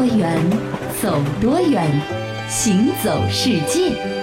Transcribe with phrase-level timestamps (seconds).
[0.00, 0.34] 多远，
[1.02, 1.86] 走多远，
[2.48, 4.19] 行走世界。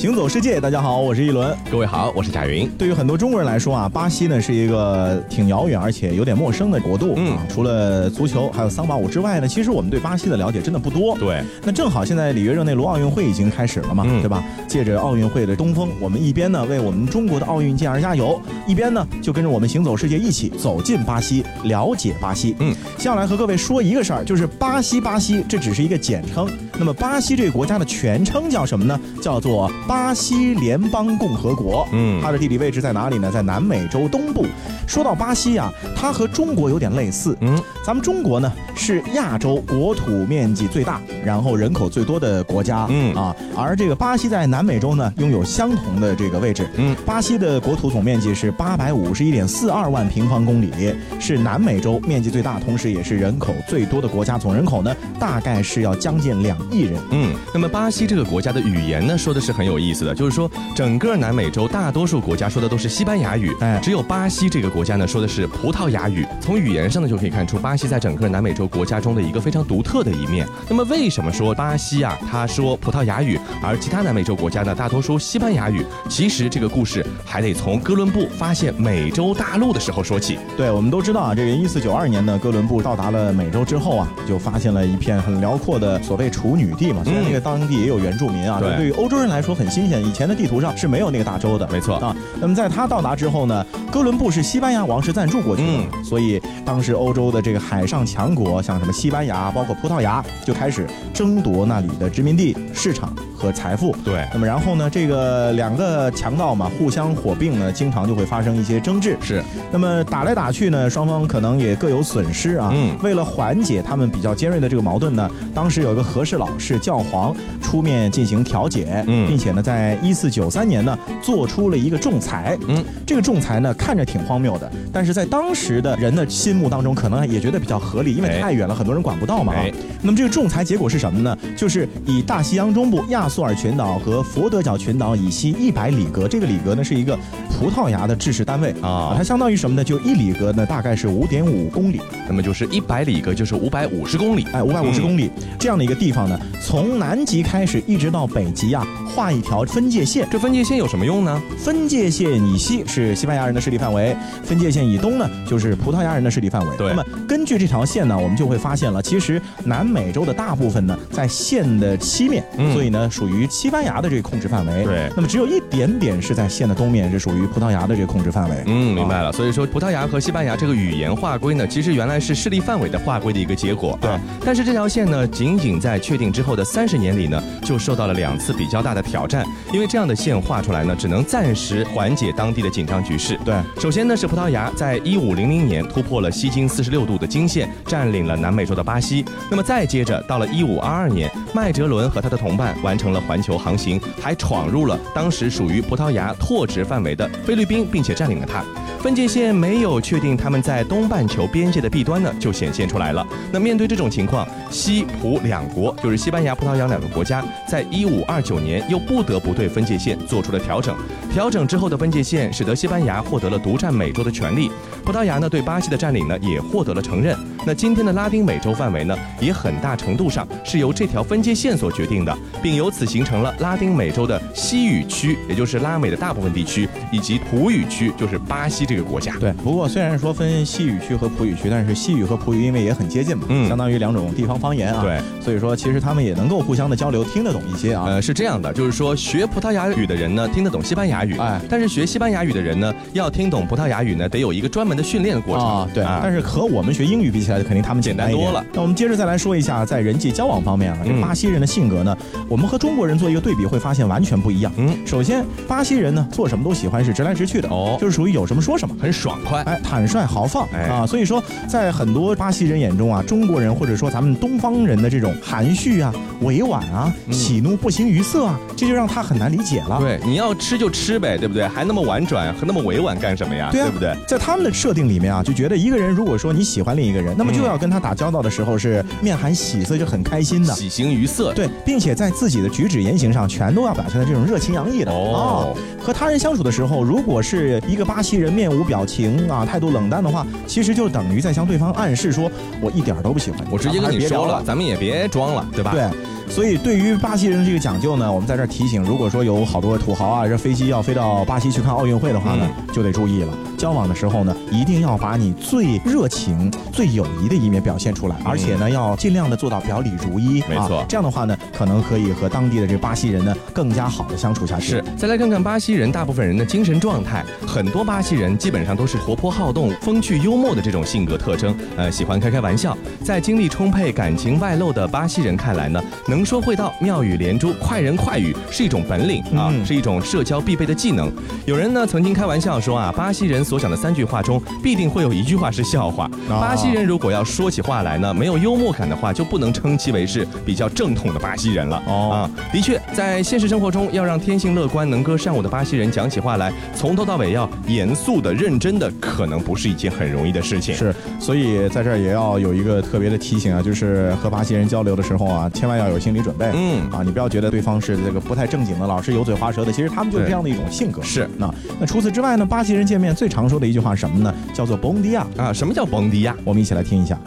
[0.00, 1.54] 行走世界，大家好，我是一轮。
[1.70, 2.66] 各位好，我是贾云。
[2.78, 7.12] 对于很多中国人来说啊，巴西呢是一个挺遥远而且有点陌生的国度。
[7.16, 11.14] 嗯，除了足球还有桑巴舞之外呢，其实我们对巴西的了解真的不多。
[11.18, 14.42] 对，那正好现在里约热内卢奥运会已经开始了嘛，对吧？
[14.66, 22.56] 借着奥运会的东风，我们一边呢为我们中国的奥运健儿加油，一边呢就跟着我们行走世界一起走进巴西，了解巴西。
[22.60, 26.48] 嗯，接下来和各位说一个事儿，就是巴西，巴西这只是一个简称。
[26.80, 28.98] 那么巴西这个国家的全称叫什么呢？
[29.20, 29.70] 叫做。
[29.86, 33.30] 巴西联邦共和国，嗯，它的地理位置在哪里呢？
[33.30, 34.46] 在南美洲东部。
[34.86, 50.72] 说到巴西啊，它和中国有点类似，嗯，咱们中国呢是亚洲国土面积最大，然后人口最多的国家，嗯啊，而这个巴西在南美洲呢拥有相同的这个位置，嗯，巴西的国土总面积是八百五十一点四二万平方公里，
[51.20, 59.80] 是南美洲面积最大，同时也是人口最多的国家，总人口呢大概是要将近两亿人，嗯，那么巴西这个国家的语言呢说的是很有。
[59.80, 66.26] 意思的就是说，整个南美洲大多数国家说的都是西班牙语，哎，只有巴西这个国家呢说的是葡萄牙语。
[66.38, 70.46] 从语言上呢就可以看出，巴西在整个南美洲国家中的一个非常独特的一面。
[70.68, 75.82] 那么，为什么说巴西啊，他说葡萄牙语，而其他南美洲国家呢大多说西班牙语？
[76.10, 80.38] 其实这个故事还得从哥伦布发现美洲大陆的时候说起。
[80.58, 87.02] 对，我们都知道啊，这个一四九二年呢，哥伦布到达了美洲之后啊，就发现了一片很辽阔的所谓处女帝嘛。
[87.02, 89.70] 虽然那个当地也有原住民啊，对，对于欧洲人来说很。
[89.70, 92.12] 新鲜，以前的地图上是没有那个大洲的，没错啊。
[92.40, 103.14] 那么在他到达之后呢，哥伦布是西班牙王室赞助过去的，所以当时欧洲的这个海上强国，像什么西班牙，包括葡萄牙，就开始争夺那里的殖民地市场。
[103.40, 104.90] 和财富对，那么然后呢？
[104.90, 109.16] 这个两个强盗嘛，互相火并呢，经常就会发生一些争执。
[109.22, 112.70] 是，那么打来打去呢，双方可能也各有损失啊。
[112.74, 122.58] 嗯，为了缓解他们比较尖锐的这个矛盾呢，当时有一个和事佬是教皇出面进行调解，嗯，并且呢，在一四九三年呢，做出了一个仲裁。
[122.68, 129.54] 嗯，这个仲裁呢，看着挺荒谬的，但是在当时的人的心目当中，可能也觉得比较合理，因为太远了，很多人管不到嘛。
[130.02, 131.34] 那么这个仲裁结果是什么呢？
[131.56, 133.29] 就是以大西洋中部亚。
[133.30, 137.16] 苏尔群岛和佛得角群岛以西一百里格，这个里格呢是一个
[137.48, 139.84] 葡萄牙的制式单位啊，它相当于什么呢？
[139.84, 150.26] 就一里格呢大概是五点五公里，那么就是一百里格就是五百五十公里，哎，五百五十公里这样的一个地方呢，从南极开始一直到北极啊，画一条分界线。
[150.28, 151.40] 这分界线有什么用呢？
[151.56, 156.76] 分界线以西是西班牙人的势力范围，分界线以东呢就是葡萄牙人的势力范围。
[156.76, 156.88] 对。
[156.88, 163.08] 那么根据这条线呢，我们就会发现了，其实南美洲的大部分呢在线的西面，所以呢。
[163.20, 165.10] 属于西班牙的这个控制范围，对。
[165.14, 168.56] 那么只有一点点是在线的东面，是属于葡萄牙的这个控制范围。
[168.64, 169.30] 嗯，明白了。
[169.30, 173.98] 所以说，葡萄牙和西班牙这个语言划归呢，其实原来是势力范围的划归的一个结果。
[174.00, 174.10] 对。
[174.42, 179.44] 但是这条线呢，仅仅在确定之后的三十年里呢，就受到了两次比较大的挑战。
[179.70, 183.38] 因为这样的线画出来呢，只能暂时缓解当地的紧张局势。
[183.44, 183.54] 对。
[183.78, 189.22] 首先呢，是葡萄牙在一五零零年突破了西经四十六度的经线，占领了南美洲的巴西。
[189.50, 193.58] 那么再接着到了一五二二年，麦哲伦和他的同伴完成了环球。
[193.58, 198.64] 航行还闯入了当时属于葡萄牙拓殖范围的菲律宾，并且占领了它。
[199.02, 203.26] 分界线没有确定他们在东半球边界的弊端呢，就显现出来了。
[203.50, 210.94] 那面对这种情况，西葡两国就是西班牙、葡萄牙两个国家，在一五二九年又不得不对分界线做出了调整。
[211.32, 214.70] 调整之后的分界线，使得西班牙获得了独占美洲的权利，
[215.02, 217.34] 葡萄牙呢对巴西的占领呢也获得了承认。
[217.66, 228.89] 那今天的拉丁美洲范围呢，也很大程度上是由这条分界线所决定的，并由此形成了拉丁美洲的西语区，也就是拉美的大部分地区，以及葡语区，就是巴西。
[228.90, 238.06] 这个国家对，不过虽然说分西语区和葡语区，但是西语和葡语因为也很接近嘛，嗯，相当于两种地方方言啊，对，所以说其实他们也能够互相的交流，听得懂一些啊。
[238.08, 245.88] 呃，是这样的，就是说学葡萄牙语的人呢，听得懂西班牙语，哎，但是学西班牙语的人呢，要听懂葡萄牙语呢，得有一个专门的训练的过程啊。
[245.94, 248.64] 对，但是和我们学英语比起来，肯定他们简单多了。
[248.72, 254.72] 那我们接着再来说一下，在人际交往方面啊，这巴西人的性格呢，我们和中国人做一个对比，会发现完全不一样。
[254.76, 259.62] 嗯，首先巴西人呢，做什么都喜欢是直来直去的，哦，就是属于有什么说什么，很爽快。
[259.64, 269.98] 哎，坦率豪放啊，所以说在很多巴西人眼中啊，中国人或者说咱们东方人的这种含蓄啊、委婉啊、喜怒不形于色啊，这就让他很难理解了。
[270.00, 271.10] 对，你要吃就吃。
[271.10, 271.66] 吃呗，对不对？
[271.66, 273.70] 还那么婉转和那么委婉干什么呀？
[273.72, 274.14] 对不对？
[274.28, 281.52] 在他们的设定里面啊，就觉得一个人如果说你喜欢另一个人，那么就要跟他打交道的时候是面含喜色，就很开心的，喜形于色。
[281.52, 285.74] 对，并且在自己的举止言行上全都要表现的这种热情洋溢的哦。
[286.00, 292.50] 和他人相处的时候，如果是一个巴西人面无表情啊，态度冷淡的话，其实就等于在向对方暗示说，
[292.80, 295.92] 我一点都不喜欢你，我直接跟你说了，咱们也别装了，对吧？
[295.92, 296.08] 对。
[296.48, 303.52] 所以，对于巴西人这个讲究呢，我们在这儿提醒：如果说有好多土豪啊，这飞机要飞到巴西去看奥运会的话呢，就得注意了。
[303.80, 310.62] 交往的时候呢，一定要把你最热情、最友谊的一面表现出来，而且呢，要尽量的做到表里如一。
[310.68, 314.88] 没错，这样的话呢，可能可以和当地的这巴西人呢更加好的相处下去。
[314.90, 322.94] 是，再来看看巴西人大部分人的精神状态，很多巴西人基本上都是活泼好动、风趣幽默的这种性格特征，呃，喜欢开开玩笑。
[323.24, 327.20] 在精力充沛、感情外露的巴西人看来呢，能说会道、妙。
[327.20, 331.30] 语连珠、快人快语是一种本领啊，是一种社交必备的技能。
[331.66, 336.28] 有人呢曾经开玩笑说啊，巴西人所讲的三句话中必定会有一句话是笑话。
[336.48, 342.02] 巴西人如果要说起话来呢，没有幽默感的话，就不能称其为是比较正统的巴西人了。
[342.08, 350.92] 哦啊，的确，在现实生活中，要让天性乐观、能歌善舞的巴西人讲起话来，从头到尾要严肃的、认真的，可能不是一件很容易的事情。
[350.92, 356.72] 是，所以在这儿也要有一个特别的提醒啊，就是和巴西人交流的时候啊，千万要有心理准备。
[356.74, 357.08] 嗯。
[357.12, 361.22] 啊，你不要觉得对方是这个不太正经的，老是油嘴滑舌的，其实他们就是这样的一种性格。
[361.22, 364.54] 是，那那除此之外呢，巴西人见面最常说的一句话是什么呢？
[364.74, 365.72] 叫做蹦迪亚啊。
[365.72, 366.54] 什么叫蹦迪亚？
[366.64, 367.38] 我们一起来听一下。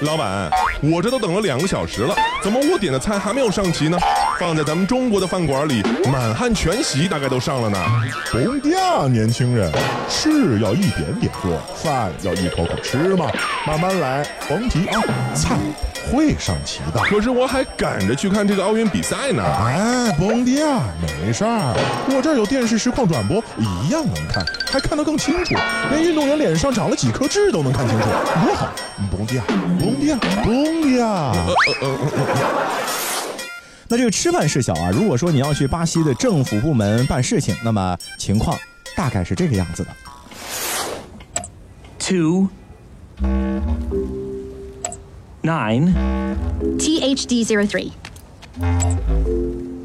[0.00, 0.50] 老板，
[0.82, 3.96] 我这都等了两个小时了，怎么我点的菜还没有上齐呢？
[4.38, 7.78] 放在咱们中国的饭馆里，满汉全席大概都上了呢。
[8.32, 9.70] 蹦迪亚，年轻人，
[10.08, 13.26] 事要一点点做，饭要一口口吃嘛，
[13.66, 14.26] 慢慢来。
[14.48, 15.00] 甭急啊，
[15.34, 15.56] 菜。
[16.12, 19.42] 会上齐的，可是我还赶着去看这个奥运比赛呢。
[19.42, 21.74] 哎，蹦迪啊，没事儿，
[22.14, 25.54] 我这儿有电视实况转播，一样能看，还看得更清楚，
[25.90, 28.04] 连运动员脸上长了几颗痣都能看清楚，
[28.44, 28.68] 多好！
[29.10, 29.44] 蹦迪啊，
[29.80, 31.32] 蹦迪啊，蹦迪啊！
[33.88, 38.58] 那这个吃饭事小啊，如果说你要去巴西的政府部门办事情，那么情况
[38.96, 39.90] 大概是这个样子的。
[41.98, 42.48] Two.
[45.42, 45.92] Nine.
[46.78, 47.66] THD zero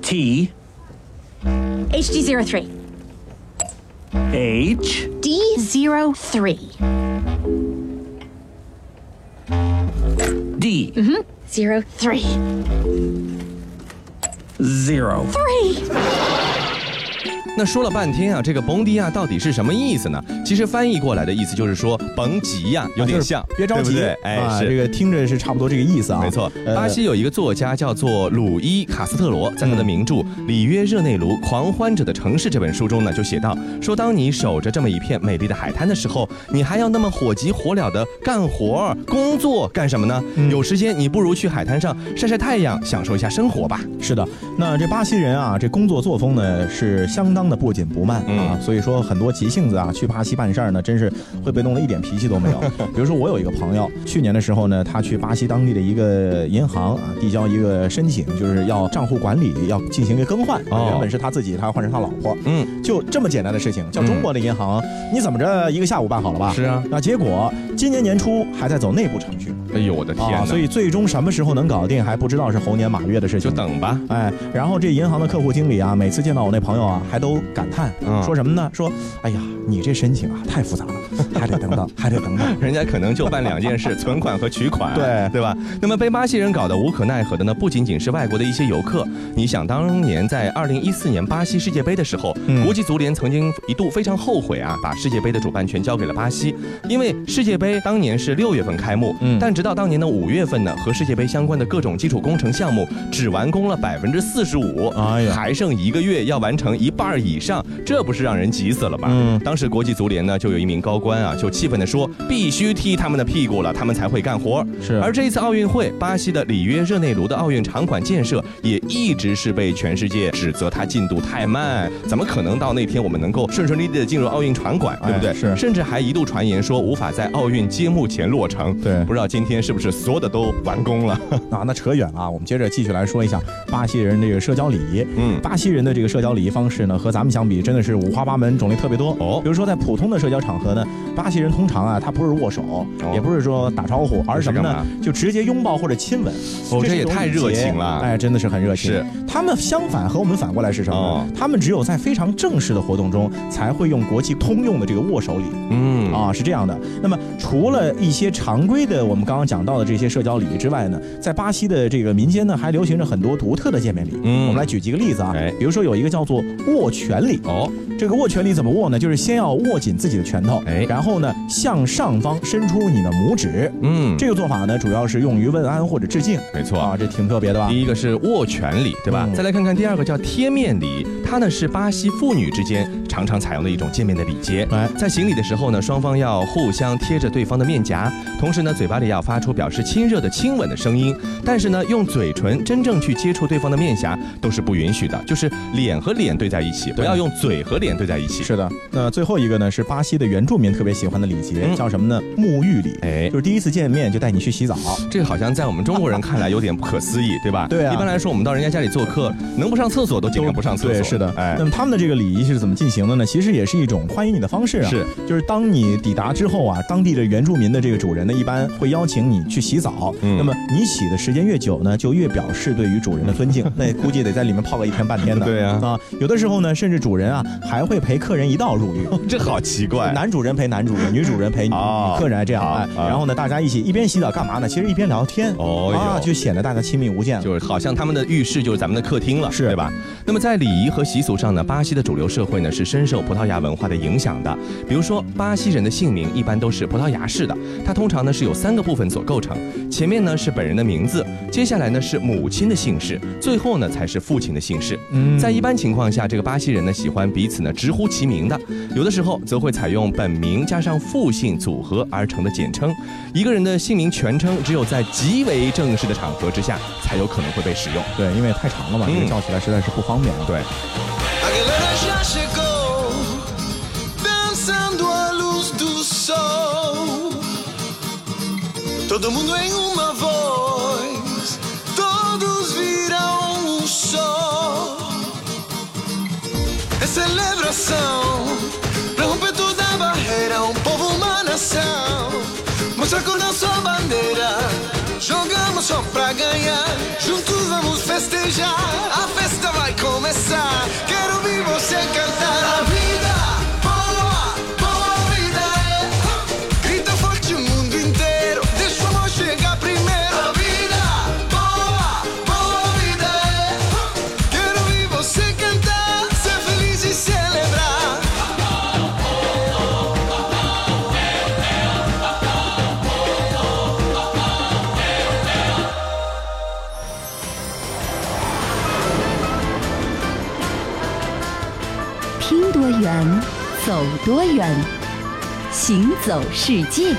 [0.01, 0.51] T.
[1.92, 2.68] HD03.
[4.31, 5.10] H.
[5.22, 6.57] D03.
[10.57, 10.94] D.
[10.96, 11.22] Mm-hmm.
[11.50, 12.24] Zero three.
[14.62, 15.26] Zero.
[15.28, 16.59] Three.
[17.60, 20.24] 那说了半天啊，这个蹦迪亚到底是什么意思呢？
[20.46, 26.22] 其实翻译过来的意思就是说甭急呀，有点像，别着急，哎，是这个听着是差不多这个意思啊。
[26.24, 30.16] 没错，巴西有一个作家叫做鲁伊卡斯特罗，在他的名著
[30.48, 40.24] 《里约热内卢：狂欢者的城市》这本书中呢，就写到说，当你守着这么一片美丽的海滩的时候，你还要那么火急火燎的干活工作干什么呢？
[40.50, 43.82] 有时间你不如去海滩上晒晒太阳，享受一下生活吧。
[44.00, 44.26] 是的，
[44.58, 47.49] 那这巴西人啊，这工作作风呢是相当。
[47.50, 51.12] 那不紧不慢啊，所以说很多急性子啊，去巴西办事儿呢，真是
[51.44, 52.60] 会被弄得一点脾气都没有。
[52.94, 64.81] 比如说我有一个朋友，去年的时候呢，他去巴西当地的一个银行啊，递交一个申请，就是要账户管理要进行一个更换，原本是他自己，他要换成他老婆，嗯，就这么简单的事情，叫中国的银行，
[65.13, 66.54] 你怎么着一个下午办好了吧？
[66.54, 69.54] 是啊，那结果今年年初还在走内部程序。
[69.74, 70.45] 哎呦我的天！
[70.45, 74.00] 所以最终什么时候能搞定还不知道，是猴年马月的事情，就等吧。
[74.10, 77.92] 哎，然后这银行的客户经理啊，每次见到我那朋友啊，还都感叹，
[78.24, 78.69] 说什么呢？
[78.74, 80.94] 说，哎呀，你这申请啊太复杂了，
[81.39, 82.60] 还得等等，还得等等。
[82.60, 85.55] 人家可能就办两件事，存款和取款，对对吧？
[85.82, 89.05] 那么被巴西人搞得无可奈何的呢，不仅仅是外国的一些游客。
[89.36, 96.55] 你想当年在二零一四年巴西世界杯的时候，国际足联曾经一度非常后悔啊，把世界杯的主办权交给了巴西，
[96.88, 100.39] 因为世界杯当年是六月份开幕，嗯但直到当年的五月。
[100.50, 109.10] 份呢，和世界杯相关的各种基础工程项目只完工了百分之四十五，哎呀，还剩一个月要完成一半以上，这不是让人急死了吗？
[109.12, 114.66] 嗯，当时国际足联呢，就有一名高官啊，就气愤地说，必须踢他们的屁股了，他们才会干活。
[114.82, 125.32] 是，而这一次奥运会，巴西的里约热内卢的奥运场馆建设也一直是被全世界指责它进度太慢，怎么可能到那天我们能够顺顺利利的进入奥运场馆，对不对？
[125.32, 128.75] 是，甚至还一度传言说无法在奥运揭幕前落成。
[128.82, 129.60] 对，不知道今天。
[129.60, 131.20] 天是不是所有的都完工了？
[131.50, 133.41] 啊，那扯远了啊，我们接着继续来说一下
[133.72, 135.03] 巴西人这个社交礼仪。
[135.18, 139.18] 嗯巴西人的这个社交礼仪方式呢，和咱们相比，真的是五花八门，种类特别多。
[139.20, 144.86] 哦比如说在普通的社交场合呢，巴西人通常啊，他不是握手，也不是说打招呼，而是什么呢？
[145.01, 146.32] 就直接拥抱或者亲吻。
[146.84, 148.91] 这也太热情了哎，真的是很热情。
[148.91, 155.46] 是他们相反和我们反过来是什么他们只有在非常正式的活动中才会用国际通用的这个握手礼。
[155.72, 156.77] 嗯啊，是这样的。
[157.01, 164.12] 那么除了一些常规的我们刚刚讲到的这些社交礼仪之外呢，在巴西的这个民间呢，还流行着很多独特的见面礼。
[164.22, 167.39] 嗯我们来举几个例子啊，哎比如说有一个叫做握拳礼。
[167.46, 169.00] 哦，这个握拳礼怎么握呢？
[169.00, 173.72] 就是先要握紧自己的拳头，哎然后呢向上方伸出你的拇指。
[173.81, 176.38] 嗯，这个做法呢，主要是用于问安或者致敬。
[176.53, 177.69] 没错啊，这挺特别的吧？
[177.69, 179.25] 第一个是握拳礼，对吧？
[179.29, 184.66] 嗯再来看看第二个叫贴面礼，它呢是巴西妇女之间常常采用的一种见面的礼节。
[184.72, 191.16] 哎在行礼的时候呢，双方要互相贴着对方的面颊，同时呢，嘴巴里要发出表示亲热的亲吻的声音。
[191.44, 198.44] 但是呢，用嘴唇真正去接触对方的面颊都是不允许的，就是脸和脸对在一起，不要用嘴和脸对在一起。
[198.44, 202.22] 是的，那最后一个呢是巴西的原住民特别喜欢的礼节，嗯叫什么呢？
[202.38, 202.98] 沐浴礼。
[203.01, 204.78] 哎就是第一次见面就带你去洗澡。
[205.10, 207.68] 这个好像在我们中国人看来有点不可思议，对吧？
[207.70, 210.94] 对啊一般来说，我们到人家家里做客，能不上厕所都尽量不上厕所。
[210.94, 213.25] 对，是的，哎那，么他们的这个礼仪是怎么进行的呢？
[213.25, 214.89] 其实也是一种欢迎你的方式啊。
[214.89, 220.13] 是，就是当你抵达之后啊，当地的原住民的这个主人呢，一般会邀请你去洗澡。
[220.22, 223.66] 嗯那么你洗的时间越久呢，就越表示对于主人的尊敬。
[223.75, 225.46] 那估计得在里面泡个一天半天的。
[225.50, 229.08] 对啊啊，有的时候呢，甚至主人啊还会陪客人一道入浴。
[229.28, 230.12] 这好奇怪。
[230.13, 231.74] 男主人陪男主人，女主人陪女
[232.18, 234.68] 客人，这样哎，啊然后呢，大家一起一边洗澡干嘛呢？
[234.68, 237.44] 其实一边聊天，哦就显得大家亲密无间了。
[237.44, 239.92] 就是好像他们的浴室就是咱们的客厅了，是对吧？
[240.25, 244.58] 那么在礼仪和习俗上呢，巴西的主流社会呢是深受葡萄牙文化的影响的。
[244.88, 247.55] 比如说，巴西人的姓名一般都是葡萄牙式的，
[247.86, 249.55] 它通常呢是由三个部分所构成，
[249.91, 254.98] 前面呢是本人的名字，接下来呢是母亲的姓氏，最后呢才是父亲的姓氏。
[255.12, 258.60] 嗯在一般情况下，这个巴西人呢喜欢彼此呢直呼其名的，
[258.96, 262.91] 有的时候则会采用本名加上父姓组合而成的简称。
[263.34, 268.03] 一个人的姓名全称只有在极为正式的场合之下才有可能会被使用。
[268.17, 270.46] 对，因为太长了嘛，这个嗯叫起来实在是不方便啊。
[270.48, 270.62] 对，
[279.10, 281.60] Todo mundo em uma voz,
[281.96, 284.98] todos viram um só.
[287.01, 288.46] É celebração,
[289.16, 290.62] pra romper toda a barreira.
[290.62, 292.30] Um povo, uma nação,
[292.98, 294.60] mostra cor da sua bandeira.
[295.20, 296.86] Jogamos só pra ganhar,
[297.20, 299.12] juntos vamos festejar.
[299.12, 300.88] A festa vai começar.
[301.08, 302.38] Quero ouvir você cantar.
[334.29, 334.79] 多远，
[335.71, 337.15] 行走世界。”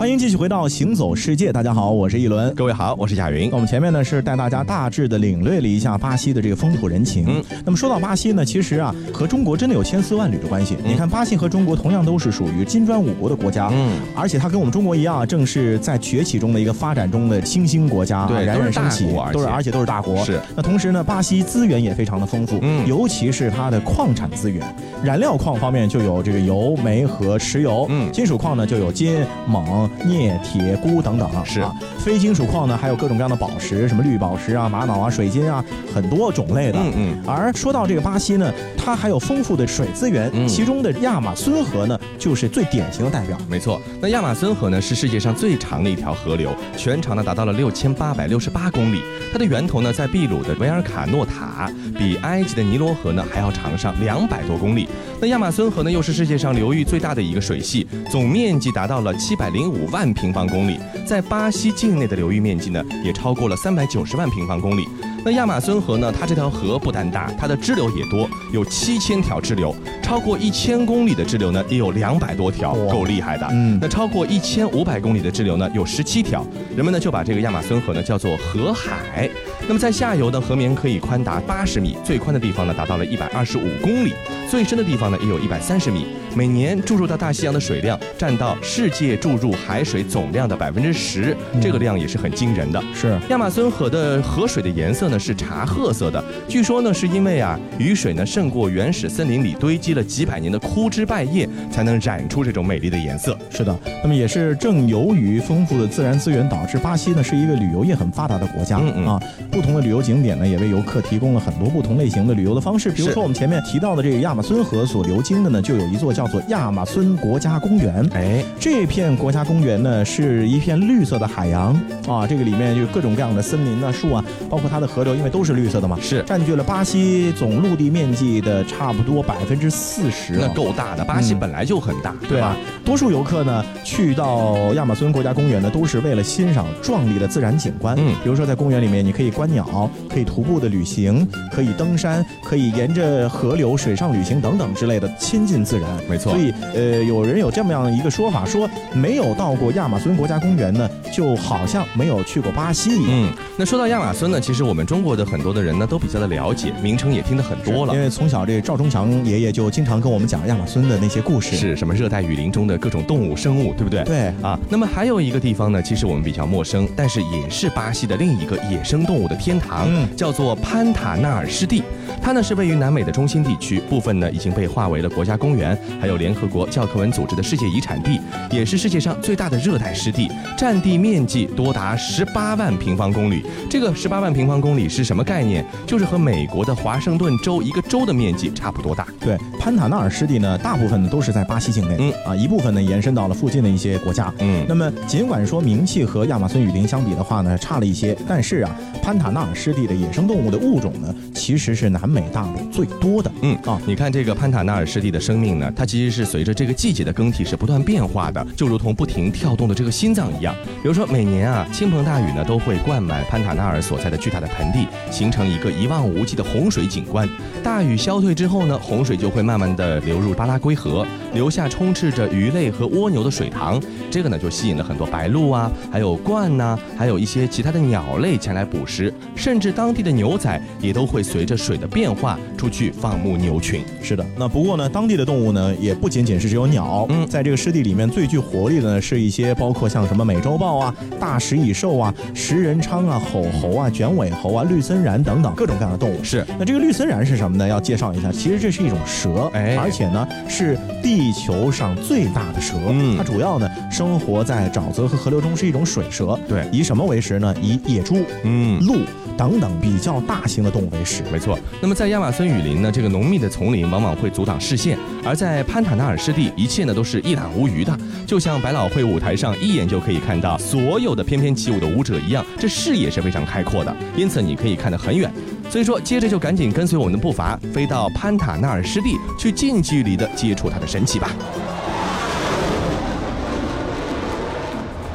[0.00, 2.54] 欢迎继续回到《行走世界》，大家好，我是一轮。
[2.54, 3.56] 各位好，我是贾云那。
[3.56, 7.26] 我们前面呢是带大家大致的领略了一下巴西的这个风土人情。
[7.28, 10.74] 嗯那么说到巴西呢，其实啊和中国真的有千丝万缕的关系。
[10.82, 20.24] 你看，巴西和中国同样都是属于金砖五国的国家，嗯，而且它跟我们中国一样，正是在崛起中的一个发展中的新兴国家，对冉冉升起都是而，且都是而且都是大国。
[20.24, 20.40] 是。
[20.56, 24.64] 那同时呢，巴西资源也非常的丰富，嗯尤其是它的矿产资源，
[25.04, 31.72] 燃料矿方面就有这个油、煤和石油，嗯金属矿呢就有金、锰、镍、铁、钴等等，是啊。
[31.98, 35.62] 非金属矿呢还有各种各样的宝石，什么绿宝石啊、玛瑙啊、水晶啊，
[35.94, 36.78] 很多种类的。
[36.78, 37.22] 嗯嗯。
[37.26, 43.36] 而说到这个巴西呢，它还有丰富的水资源，嗯其中的亚马孙河呢就是最典型的代表。
[43.48, 49.02] 没错，那亚马孙河呢是世界上最长的一条河流，全长呢达到了六千八百六十八公里。
[49.32, 54.88] 它的源头呢在秘鲁的维尔卡诺塔，比埃及的尼罗河呢还要长上两百多公里。
[55.20, 64.86] 那亚马孙河呢又是世界上流域最大的一个水系，总面积达到了七百零五万平方公里，在巴西境内的流域面积呢也超过了三百九十万平方公里。
[65.22, 73.46] 那亚马孙河呢，它这条河不但大，它的支流也多，有七千条支流，超过一千公里的支流呢也有两百多条，够厉害的。
[73.50, 79.28] 嗯那超过一千五百公里的支流呢有十七条，人们呢就把这个亚马孙河呢叫做河海。
[79.68, 84.14] 那么在下游的，河面可以宽达八十米，最宽的地方呢达到了一百二十五公里，
[84.50, 86.06] 最深的地方呢也有一百三十米。
[86.34, 92.82] 每年注入到大西洋的水量占到世界注入海水总量的百分之十，这个量也是很惊人的。
[92.94, 103.36] 是亚马孙河的河水的颜色呢是茶褐色的，据说呢是因为啊雨水呢胜过原始森林里堆积了几百年的枯枝败叶，才能染出这种美丽的颜色。
[103.50, 109.20] 是的，那么也是正由于丰富的自然资源，导致巴西呢是一个旅游业很发达的国家嗯嗯啊。
[109.50, 112.90] 不同的旅游景点呢，也为游客提供了很多不同类型的旅游的方式。
[112.90, 118.08] 比如说我们前面提到的这个亚马孙河所流经的呢，就有一座叫做亚马孙国家公园。
[118.14, 121.72] 哎，这片国家公园呢，是一片绿色的海洋
[122.06, 130.34] 啊，这个里面就各种各样的森林啊、树啊，包括它的河流，因为都是绿色的嘛，是占据了巴西总陆地面积的差不多百分之四十。
[130.34, 137.96] 那够大的，巴西嗯本来就很大，对啊吧？，多数游客呢去到亚马孙国家公园呢，都是为了欣赏壮丽的自然景观。
[137.98, 145.88] 嗯比如说在公园里面，你可以观鸟，可以徒步的旅行，可以登山，可以沿着河流水上旅行等等之类的，亲近自然。
[146.10, 153.10] 没错所以呃，有人有这么样一个说法，说没有到过亚马孙国家公园呢，就好像没有去过巴西一样。
[153.12, 158.00] 嗯，那说到亚马孙呢，其实我们中国的很多的人呢都比较的了解，名称也听得很多了因。
[158.00, 161.56] 为从小这赵忠祥爷爷就经常跟我们讲亚马孙的那些故事。
[161.56, 164.02] 是什么热带雨林中的各种动物生物，对不对？
[164.02, 164.58] 对啊。
[164.68, 171.82] 那么还有一个地方呢，其实我们比较陌生，但是也是巴西的另一个野生动物的天堂，嗯叫做潘塔纳尔湿地。
[172.22, 183.42] 它呢是位于南美的中心地区，部分呢已经被划为了国家公园，还有联合国教科文组织的世界遗产地，也是世界上最大的热带湿地，占地面积多达十八万平方公里。
[183.68, 185.64] 这个十八万平方公里是什么概念？
[185.86, 189.06] 就是和美国的华盛顿州一个州的面积差不多大。
[189.20, 194.32] 对，潘塔纳尔湿地呢，大部分呢都是在巴西境内，嗯啊，一部分呢延伸到了附近的一些国家。
[194.38, 203.30] 嗯那么尽管说名气和亚马孙雨林相比的话呢差了一些，但是啊，潘塔纳尔湿地的野生动物的物种呢，其实是南美大陆最多的。
[203.42, 210.54] 嗯啊，你看这个潘塔纳尔湿地的生命呢，它其实是随着这个季节的更替是不断变化的，就如同不停跳动的这个心脏一样。
[210.80, 217.28] 比如说每年啊，倾盆大雨呢都会灌满潘塔纳尔所在的巨大的盆地，形成一个一望无际的洪水景观。
[217.60, 221.04] 大雨消退之后呢，洪水就会慢慢的流入巴拉圭河，
[221.34, 223.82] 留下充斥着鱼类和蜗牛的水塘。
[224.12, 233.82] 这个呢就吸引了很多白鹭啊，还有鹳呐、还有一些其他的鸟类前来捕食，甚至当地的牛仔也都会随着水的变化出去放牧牛群。
[234.00, 237.06] 是的，那不过呢，当地的动物呢，也不仅仅是只有鸟。
[237.08, 246.22] 嗯在这个湿地里面最具活力的呢，是一些包括像什么美洲豹啊、大食蚁兽啊、食人鲳啊、吼猴啊、卷尾猴啊、绿森蚺等等各种各样的动物。
[246.22, 247.66] 是那这个绿森蚺是什么呢？
[247.66, 252.76] 要介绍一下，其实这是一种蛇，哎而且呢是地球上最大的蛇。
[252.88, 256.38] 嗯它主要呢生活在沼泽和河流中，是一种水蛇。
[256.48, 257.54] 对以什么为食呢？
[257.62, 258.78] 以野猪、嗯。
[258.84, 258.96] 鹿
[259.36, 261.22] 等等比较大型的动物为食。
[261.32, 275.30] 没错，那么在亚马孙雨林呢，这个浓密的丛林往往会阻挡视线，而在潘塔纳尔湿地，一切呢都是一览无余的，就像百老汇舞台上一眼就可以看到所有的翩翩起舞的舞者一样，这视野是非常开阔的，因此你可以看得很远。
[275.70, 281.30] 所以说，接着就赶紧跟随我们的步伐，飞到潘塔纳尔湿地，去近距离的接触它的神奇吧。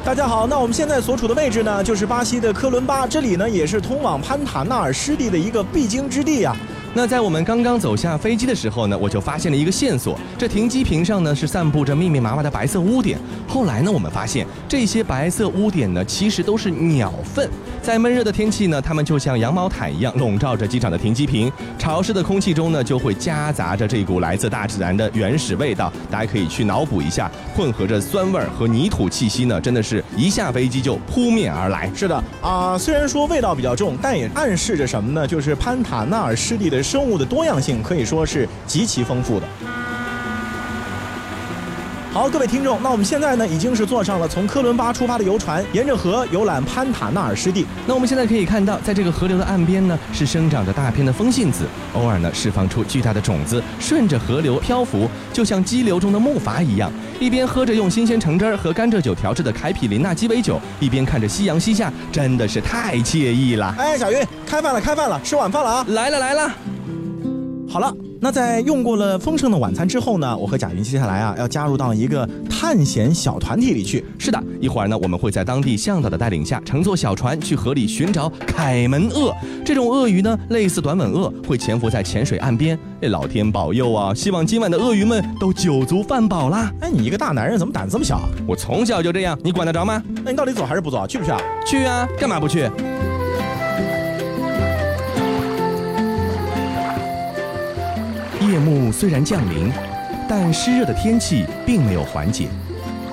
[0.06, 6.56] 大家好，那我们现在所处的位置呢，就是巴西的科伦巴，这里呢也是通往潘塔纳尔湿地的一个必经之地啊。
[6.94, 13.18] 那在我们刚刚走下飞机的时候呢，我就发现了一个线索，这停机坪上呢是散布着密密麻麻的白色污点。
[13.46, 17.48] 后来呢，我们发现这些白色污点呢，其实都是鸟粪。
[17.80, 25.92] 在闷热的天气呢，它们就像羊毛毯一样笼罩着机场的停机坪，潮湿的空气中呢，就会夹杂着这股来自大自然的原始味道。
[26.10, 31.88] 大家可以去脑补一下，混合着酸味儿和泥土气息呢，真的是一下飞机就扑面而来。
[31.94, 35.26] 是的啊、虽然说味道比较重，但也暗示着什么呢？
[35.26, 39.46] 就是潘塔纳尔湿地的生物的多样性可以说是极其丰富的。
[42.16, 47.66] 好，各位听众，那我们现在呢已经是坐上了从科伦巴出发的游船，沿着河游览潘塔纳尔湿地。
[47.86, 56.90] 那我们现在可以看到，在这个河流的岸边呢，是生长着大片的风信子，偶尔呢释放出巨大的种子，顺着河流漂浮，就像激流中的木筏一样。
[57.20, 63.74] 一边喝着用新鲜橙汁儿和甘蔗酒调制的凯比林纳鸡尾酒，一边看着夕阳西下，真的是太惬意了。
[63.76, 65.84] 哎，小云，开饭了，开饭了，吃晚饭了啊！
[65.90, 66.50] 来了来了，
[67.68, 74.04] 好了，那在用过了丰盛的晚餐之后呢，我和贾云接下来啊要加入到一个探险小团体里去。
[74.18, 79.32] 是的，一会儿呢，我们会在当地向导的带领下，乘坐小船去河里寻找凯门鳄。
[79.64, 82.78] 这种鳄鱼呢，类似短吻鳄，会潜伏在浅水岸边。
[83.02, 84.14] 哎，老天保佑啊！
[84.14, 86.72] 希望今晚的鳄鱼们都酒足饭饱啦。
[86.80, 88.28] 哎，你一个大男人怎么胆子这么小啊？
[88.46, 90.02] 我从小就这样，你管得着吗？
[90.24, 91.06] 那你到底走还是不走啊？
[91.06, 91.40] 去不去啊？
[91.66, 92.70] 去啊，干嘛不去？
[98.56, 99.70] 夜幕虽然降临，
[100.26, 102.48] 但湿热的天气并没有缓解，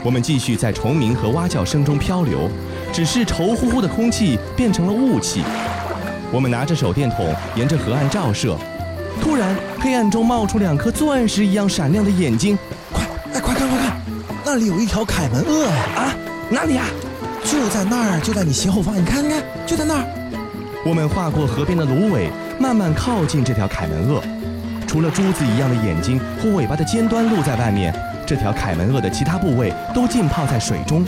[0.01, 2.49] 我们继续在虫鸣和蛙叫声中漂流，
[2.93, 5.43] 只是稠乎乎的空气变成了雾气。
[6.31, 8.57] 我们拿着手电筒沿着河岸照射，
[9.21, 12.57] 突然黑暗中冒出两颗钻石一样闪亮的眼睛，
[12.93, 13.03] 快，
[13.33, 13.97] 哎，快看快看，
[14.45, 15.73] 那里有一条凯门鳄呀！
[15.97, 16.15] 啊，
[16.49, 16.85] 哪里啊？
[17.43, 20.05] 就在那儿，就在你斜后方，你看看，就在那儿。
[20.85, 24.23] 我们划过河边的芦苇，慢慢靠近这条凯门鳄。
[24.93, 27.91] 除了珠子一样的眼睛和尾巴的尖端露在外面，
[28.27, 31.03] 这条凯门鳄的其他部位都浸泡在水中。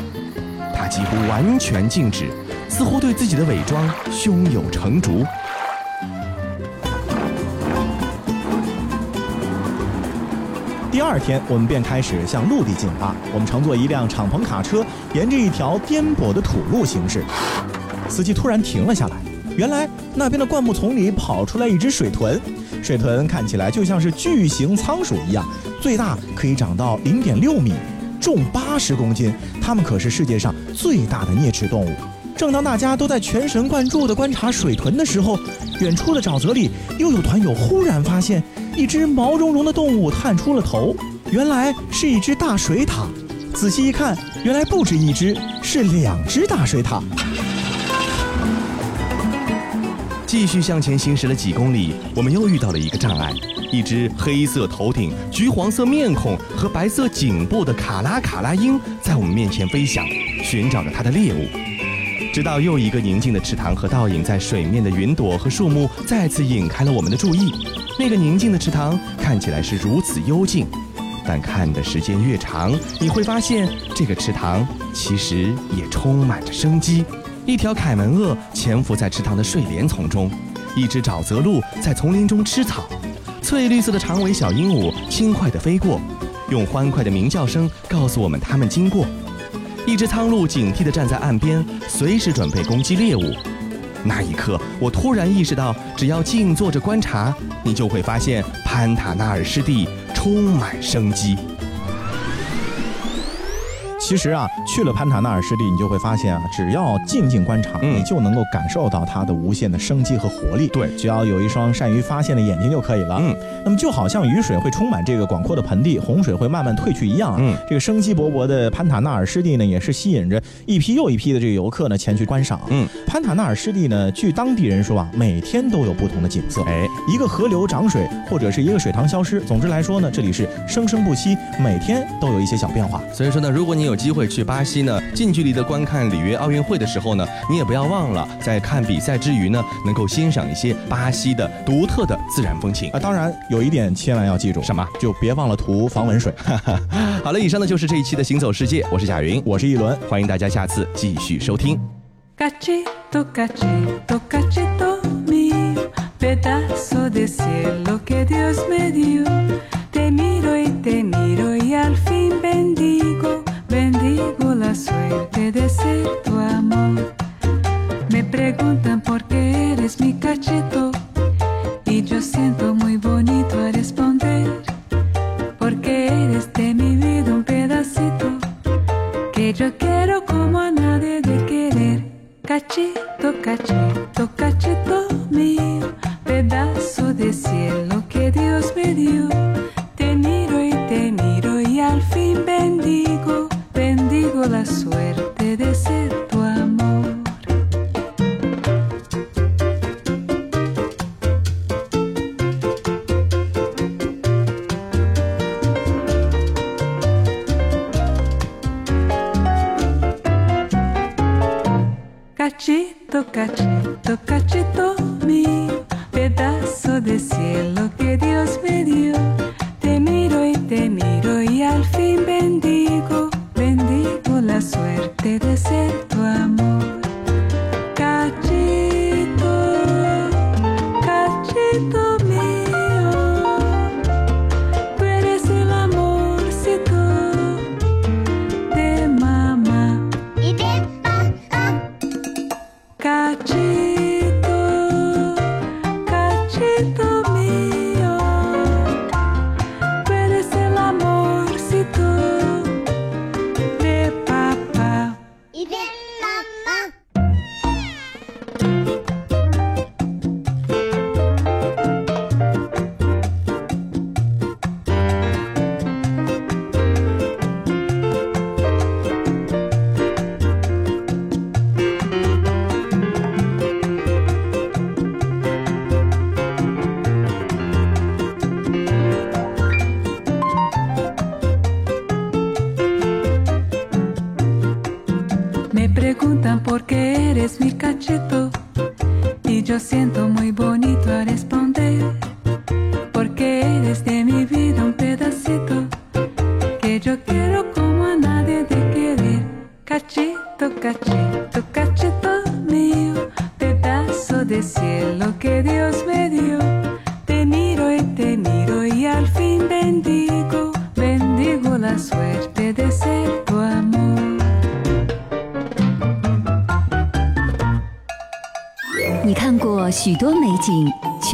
[0.75, 2.25] 它几乎完全静止，
[2.67, 5.23] 似乎对自己的伪装胸有成竹。
[10.91, 13.13] 第二天，我们便开始向陆地进发。
[13.31, 17.23] 我们乘坐一辆敞篷卡车，沿着一条颠簸的土路行驶。
[18.09, 19.17] 司机突然停了下来，
[19.55, 22.41] 原来那边的灌木丛里跑出来一只水豚。
[22.85, 25.43] 水豚看起来就像是巨型仓鼠一样，
[25.81, 27.73] 最大可以长到零点六米，
[28.21, 29.33] 重八十公斤。
[29.59, 31.89] 它们可是世界上最大的啮齿动物。
[32.37, 35.39] 正当大家都在全神贯注地观察水豚的时候，
[35.79, 36.69] 远处的沼泽里
[36.99, 38.43] 又有团友忽然发现
[38.77, 40.95] 一只毛茸茸的动物探出了头，
[41.31, 43.07] 原来是一只大水獭。
[43.51, 47.01] 仔细一看，原来不止一只，是两只大水獭。
[50.37, 53.31] 继续向前行驶了几公里，我们又遇到了一个障碍：
[53.71, 60.05] 一只黑色头顶、橘黄色面孔和白色颈部的卡拉卡拉鹰在我们面前飞翔，
[60.43, 61.47] 寻找着它的猎物。
[62.33, 67.53] 直到又一个宁静的池塘和倒影在水面的云朵和树木再次引开了我们的注意。
[67.97, 70.67] 那个宁静的池塘看起来是如此幽静，
[71.25, 77.05] 但看的时间越长，你会发现这个池塘其实也充满着生机。
[77.45, 80.31] 一条凯门鳄潜伏在池塘的睡莲丛中，
[80.75, 82.89] 一只沼泽鹿在丛林中吃草，
[83.39, 86.01] 翠绿色的长尾小鹦鹉轻快地飞过，
[86.49, 89.05] 用欢快的鸣叫声告诉我们它们经过。
[89.85, 93.21] 一只苍鹭警惕地站在岸边，随时准备攻击猎物。
[94.03, 97.31] 那一刻，我突然意识到，只要静坐着观察，
[97.63, 101.37] 你就会发现潘塔纳尔湿地充满生机。
[104.07, 110.67] 其实啊，去了潘塔纳尔湿地，你就会发现啊，只要静静观察，嗯你就能够感受到它的无限的生机和活力。
[110.67, 113.17] 对只要有一双善于发现的眼睛就可以了。
[113.19, 117.37] 嗯，那么就好像雨水会充满这个广阔的盆地，洪水会慢慢退去一样啊。
[117.39, 122.61] 嗯这个生机勃勃的潘塔纳尔湿地呢，也是吸引着一批又一批的这个游客呢前去观赏。
[122.69, 126.61] 嗯，潘塔纳尔湿地呢，据当地人说啊，每天都有不同的景色。
[126.67, 133.01] 哎，一个河流涨水，或者是一个水塘消失，总之来说呢，这里是生生不息，每天都有一些小变化。
[133.11, 142.99] 所以说呢，如果你有机会去巴西呢，近距离的观看里约奥运会的时候呢，你也不要忘了，在看比赛之余呢，能够欣赏一些巴西的独特的自然风情啊，。
[142.99, 144.85] 当然有一点千万要记住，什么？
[144.99, 146.33] 就别忘了涂防蚊水。
[147.23, 149.97] 好了，以上呢就是这一期的行走世界，我是贾云，我是一轮。
[150.09, 151.79] 欢迎大家下次继续收听。
[152.37, 159.23] Cachito, cachito, cachito mío, pedazo de cielo que Dios me dio.
[159.91, 162.14] Te miro y te miro y al fin
[212.55, 217.74] Tocachi, tocachito, tocachito mío, pedazo de cielo.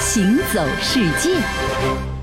[0.00, 2.17] 行走世界。